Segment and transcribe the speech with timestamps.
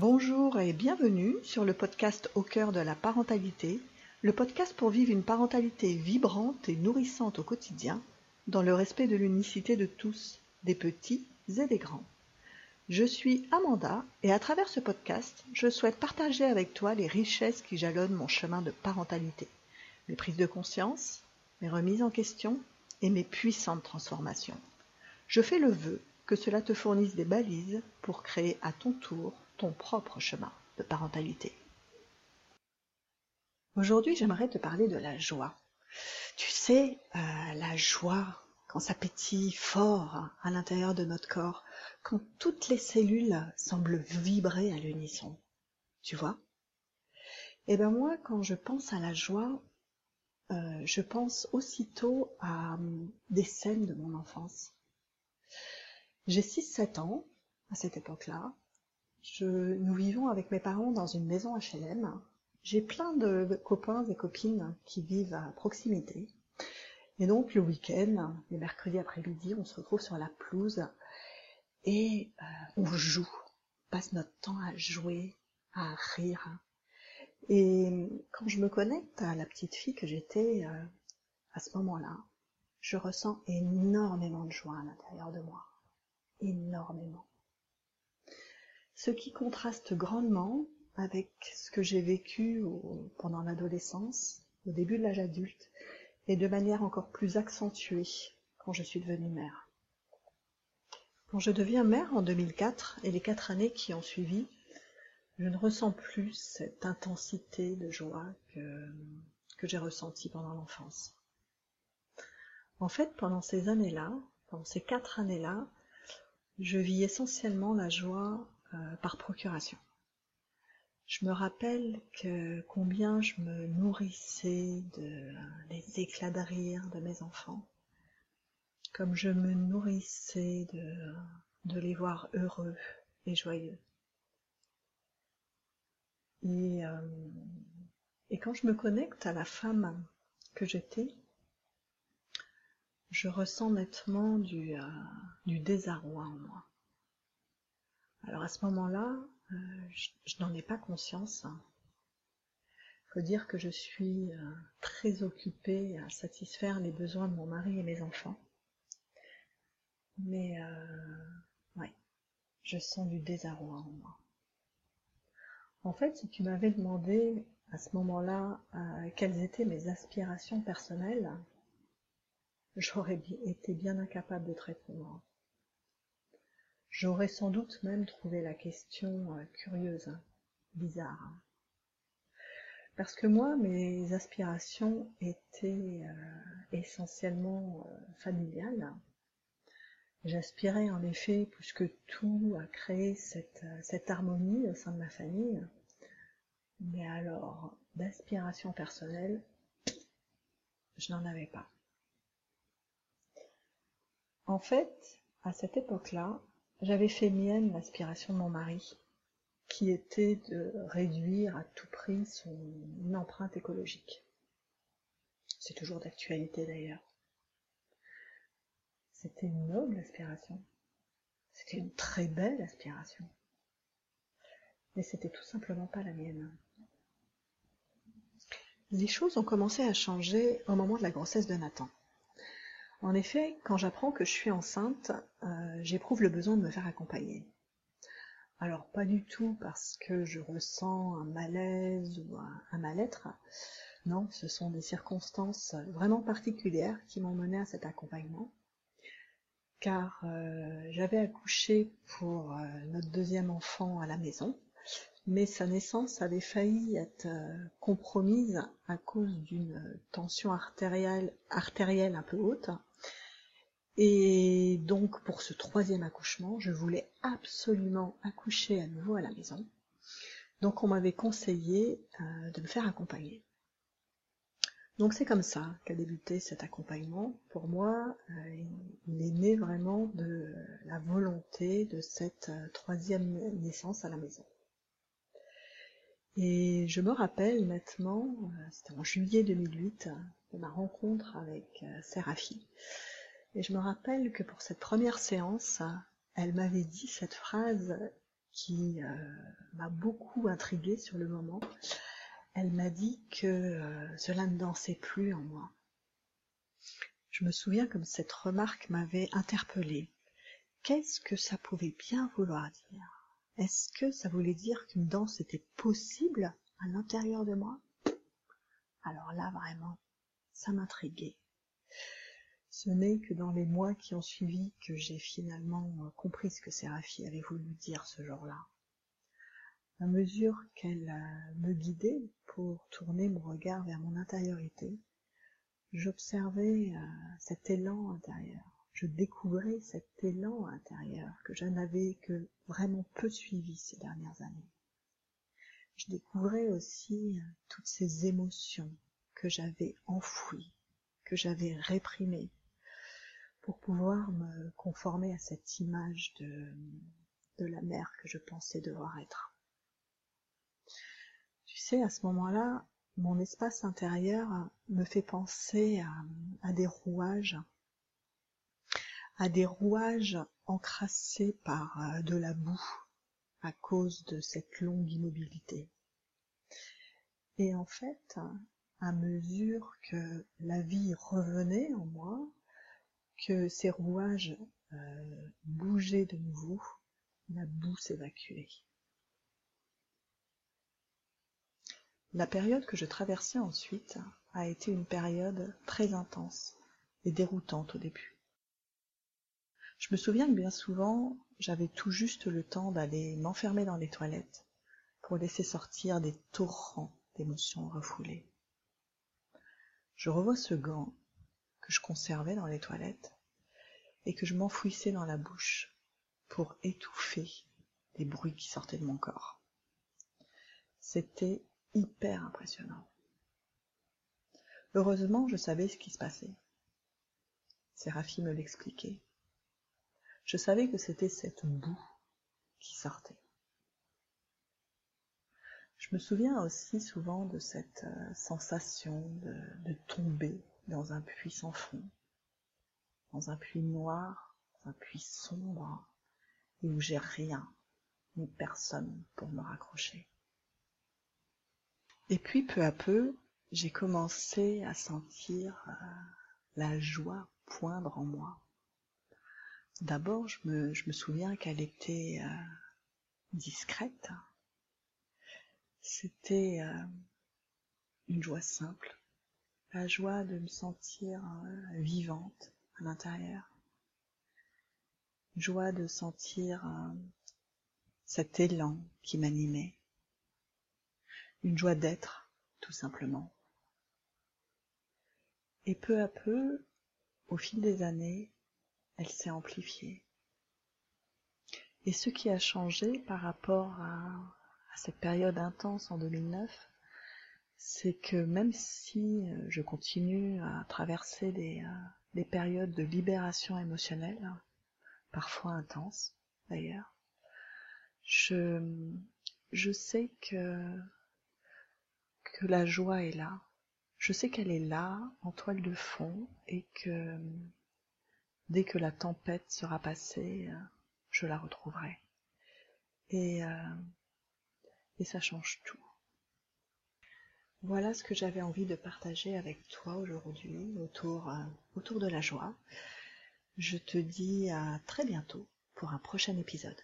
[0.00, 3.80] Bonjour et bienvenue sur le podcast Au cœur de la parentalité,
[4.22, 8.00] le podcast pour vivre une parentalité vibrante et nourrissante au quotidien,
[8.46, 12.02] dans le respect de l'unicité de tous, des petits et des grands.
[12.88, 17.60] Je suis Amanda et à travers ce podcast, je souhaite partager avec toi les richesses
[17.60, 19.48] qui jalonnent mon chemin de parentalité,
[20.08, 21.20] mes prises de conscience,
[21.60, 22.58] mes remises en question
[23.02, 24.56] et mes puissantes transformations.
[25.28, 29.34] Je fais le vœu que cela te fournisse des balises pour créer à ton tour
[29.60, 31.52] ton propre chemin de parentalité.
[33.76, 35.60] Aujourd'hui, j'aimerais te parler de la joie.
[36.38, 37.18] Tu sais, euh,
[37.54, 41.62] la joie, quand ça pétille fort à l'intérieur de notre corps,
[42.02, 45.38] quand toutes les cellules semblent vibrer à l'unisson.
[46.00, 46.38] Tu vois
[47.66, 49.62] Eh bien moi, quand je pense à la joie,
[50.52, 54.72] euh, je pense aussitôt à hum, des scènes de mon enfance.
[56.26, 57.26] J'ai 6-7 ans
[57.70, 58.54] à cette époque-là.
[59.40, 62.20] Nous vivons avec mes parents dans une maison HLM.
[62.62, 66.28] J'ai plein de copains et copines qui vivent à proximité.
[67.18, 70.86] Et donc le week-end, les mercredis après-midi, on se retrouve sur la pelouse
[71.84, 72.44] et euh,
[72.76, 75.36] on joue, on passe notre temps à jouer,
[75.74, 76.60] à rire,
[77.48, 80.84] et quand je me connecte à la petite fille que j'étais euh,
[81.52, 82.16] à ce moment-là,
[82.80, 85.66] je ressens énormément de joie à l'intérieur de moi.
[86.38, 87.26] Énormément.
[89.02, 92.62] Ce qui contraste grandement avec ce que j'ai vécu
[93.16, 95.70] pendant l'adolescence, au début de l'âge adulte,
[96.26, 98.06] et de manière encore plus accentuée
[98.58, 99.70] quand je suis devenue mère.
[101.28, 104.46] Quand je deviens mère en 2004 et les quatre années qui ont suivi,
[105.38, 108.86] je ne ressens plus cette intensité de joie que,
[109.56, 111.14] que j'ai ressentie pendant l'enfance.
[112.80, 114.12] En fait, pendant ces années-là,
[114.48, 115.66] pendant ces quatre années-là,
[116.58, 119.78] je vis essentiellement la joie euh, par procuration.
[121.06, 122.00] Je me rappelle
[122.68, 125.34] combien je me nourrissais de,
[125.68, 127.66] des éclats de rire de mes enfants,
[128.92, 132.76] comme je me nourrissais de, les voir heureux
[133.26, 133.78] et joyeux.
[136.42, 137.30] Et, euh,
[138.30, 140.06] et quand je me connecte à la femme
[140.54, 141.08] que j'étais,
[143.10, 144.88] je ressens nettement du, euh,
[145.44, 146.69] du désarroi en moi.
[148.26, 149.16] Alors à ce moment-là,
[149.52, 149.56] euh,
[150.26, 151.44] je, n'en ai pas conscience.
[151.44, 154.30] Il faut dire que je suis
[154.80, 158.38] très occupée à satisfaire les besoins de mon mari et mes enfants.
[160.18, 160.60] Mais
[161.74, 161.92] ouais,
[162.62, 164.20] je sens du désarroi en moi.
[165.82, 171.30] En fait, si tu m'avais demandé à ce moment-là euh, quelles étaient mes aspirations personnelles,
[172.76, 175.22] j'aurais été bien incapable de te répondre.
[176.90, 180.12] J'aurais sans doute même trouvé la question euh, curieuse,
[180.74, 181.40] bizarre.
[182.96, 186.42] Parce que moi, mes aspirations étaient euh,
[186.72, 188.92] essentiellement familiales.
[190.24, 195.08] J'aspirais en effet plus que tout à créer cette, cette harmonie au sein de ma
[195.08, 195.66] famille.
[196.80, 199.42] Mais alors, d'aspiration personnelle,
[200.98, 201.70] je n'en avais pas.
[204.46, 206.42] En fait, à cette époque-là,
[206.82, 208.96] j'avais fait mienne l'aspiration de mon mari,
[209.68, 212.56] qui était de réduire à tout prix son
[213.14, 214.24] empreinte écologique.
[215.58, 217.02] C'est toujours d'actualité d'ailleurs.
[219.12, 220.60] C'était une noble aspiration.
[221.52, 223.28] C'était une très belle aspiration.
[224.96, 226.50] Mais c'était tout simplement pas la mienne.
[228.90, 231.88] Les choses ont commencé à changer au moment de la grossesse de Nathan.
[233.02, 235.12] En effet, quand j'apprends que je suis enceinte,
[235.82, 237.46] j'éprouve le besoin de me faire accompagner.
[238.58, 243.28] Alors pas du tout parce que je ressens un malaise ou un mal-être.
[244.06, 248.52] Non, ce sont des circonstances vraiment particulières qui m'ont mené à cet accompagnement
[249.80, 254.56] car euh, j'avais accouché pour euh, notre deuxième enfant à la maison,
[255.26, 262.22] mais sa naissance avait failli être euh, compromise à cause d'une tension artérielle, artérielle un
[262.22, 262.70] peu haute.
[264.02, 269.64] Et donc pour ce troisième accouchement, je voulais absolument accoucher à nouveau à la maison.
[270.62, 273.44] Donc on m'avait conseillé de me faire accompagner.
[275.00, 277.34] Donc c'est comme ça qu'a débuté cet accompagnement.
[277.52, 278.64] Pour moi, euh,
[279.06, 280.54] il est né vraiment de
[280.84, 283.24] la volonté de cette euh, troisième
[283.62, 284.44] naissance à la maison.
[286.36, 287.78] Et je me rappelle euh,
[288.70, 290.10] c'était en juillet 2008,
[290.52, 292.66] de ma rencontre avec Séraphie.
[293.54, 295.82] Et je me rappelle que pour cette première séance,
[296.34, 297.98] elle m'avait dit cette phrase
[298.52, 299.14] qui euh,
[299.74, 301.60] m'a beaucoup intriguée sur le moment.
[302.54, 305.72] Elle m'a dit que euh, cela ne dansait plus en moi.
[307.30, 310.10] Je me souviens comme cette remarque m'avait interpellée.
[310.82, 313.36] Qu'est-ce que ça pouvait bien vouloir dire?
[313.56, 317.78] Est-ce que ça voulait dire qu'une danse était possible à l'intérieur de moi?
[319.02, 319.98] Alors là, vraiment,
[320.52, 321.36] ça m'intriguait.
[322.72, 326.60] Ce n'est que dans les mois qui ont suivi que j'ai finalement euh, compris ce
[326.60, 328.68] que Séraphi avait voulu dire ce jour-là.
[329.98, 334.96] À mesure qu'elle euh, me guidait pour tourner mon regard vers mon intériorité,
[335.92, 338.62] j'observais euh, cet élan intérieur.
[338.92, 344.70] Je découvrais cet élan intérieur que je n'avais que vraiment peu suivi ces dernières années.
[345.96, 348.94] Je découvrais aussi toutes ces émotions
[349.34, 350.72] que j'avais enfouies,
[351.24, 352.50] que j'avais réprimées,
[353.70, 356.74] pour pouvoir me conformer à cette image de,
[357.58, 359.54] de la mère que je pensais devoir être.
[361.66, 362.84] Tu sais, à ce moment-là,
[363.16, 364.48] mon espace intérieur
[364.88, 366.02] me fait penser
[366.62, 367.56] à, des rouages,
[369.36, 370.36] à des rouages
[370.66, 372.82] encrassés par euh, de la boue
[373.62, 375.88] à cause de cette longue immobilité.
[377.58, 378.36] Et en fait,
[378.98, 382.50] à mesure que la vie revenait en moi,
[383.46, 384.56] que ces rouages
[384.92, 386.80] euh, bougeaient de nouveau,
[387.50, 388.68] la boue s'évacuait.
[392.32, 394.18] La période que je traversais ensuite
[394.52, 396.76] a été une période très intense
[397.24, 398.36] et déroutante au début.
[399.98, 404.08] Je me souviens que bien souvent, j'avais tout juste le temps d'aller m'enfermer dans les
[404.08, 404.64] toilettes
[405.22, 408.46] pour laisser sortir des torrents d'émotions refoulées.
[410.16, 411.12] Je revois ce gant
[411.90, 413.32] je conservais dans les toilettes
[414.24, 415.92] et que je m'enfouissais dans la bouche
[416.48, 417.50] pour étouffer
[418.16, 419.60] les bruits qui sortaient de mon corps.
[421.00, 421.64] C'était
[421.94, 423.08] hyper impressionnant.
[424.94, 426.54] Heureusement, je savais ce qui se passait.
[427.96, 429.20] Séraphi me l'expliquait.
[430.44, 432.00] Je savais que c'était cette boue
[432.78, 433.38] qui sortait.
[435.98, 441.72] Je me souviens aussi souvent de cette euh, sensation de tomber dans un puits sans
[441.72, 442.02] fond,
[443.32, 446.06] dans un puits noir, un puits sombre,
[446.82, 447.72] et où j'ai rien,
[448.36, 450.28] ni personne pour me raccrocher.
[452.28, 453.38] Et puis peu à peu,
[453.72, 455.92] j'ai commencé à sentir euh,
[456.76, 458.60] la joie poindre en moi.
[460.00, 462.64] D'abord, je me, je me souviens qu'elle était euh,
[463.52, 464.28] discrète.
[466.00, 467.06] C'était euh,
[468.28, 469.19] une joie simple,
[469.92, 471.42] la joie de me sentir
[471.94, 473.64] vivante, l'intérieur.
[475.56, 477.12] Joie de sentir euh,
[478.24, 479.94] cet élan qui m'animait.
[481.64, 482.48] Une joie d'être,
[482.80, 483.52] tout simplement.
[485.86, 486.84] Et peu à peu,
[487.48, 488.52] au fil des années,
[489.16, 490.22] elle s'est amplifiée.
[492.06, 494.56] Et ce qui a changé par rapport à,
[494.94, 496.89] à cette période intense en 2009,
[497.82, 502.04] c'est que même si euh, je continue à traverser des, euh,
[502.34, 504.52] des périodes de libération émotionnelle,
[505.32, 506.36] parfois intenses
[506.68, 507.14] d'ailleurs,
[508.22, 508.82] je,
[509.72, 510.94] je sais que,
[512.44, 513.62] que la joie est là.
[514.18, 517.38] Je sais qu'elle est là, en toile de fond, et que
[518.68, 520.68] dès que la tempête sera passée,
[521.30, 522.18] je la retrouverai.
[523.30, 523.94] Et, euh,
[525.18, 526.09] et ça change tout.
[527.82, 531.54] Voilà ce que j'avais envie de partager avec toi aujourd'hui autour, euh,
[531.96, 532.74] autour de la joie.
[533.78, 537.00] Je te dis à très bientôt pour un prochain épisode.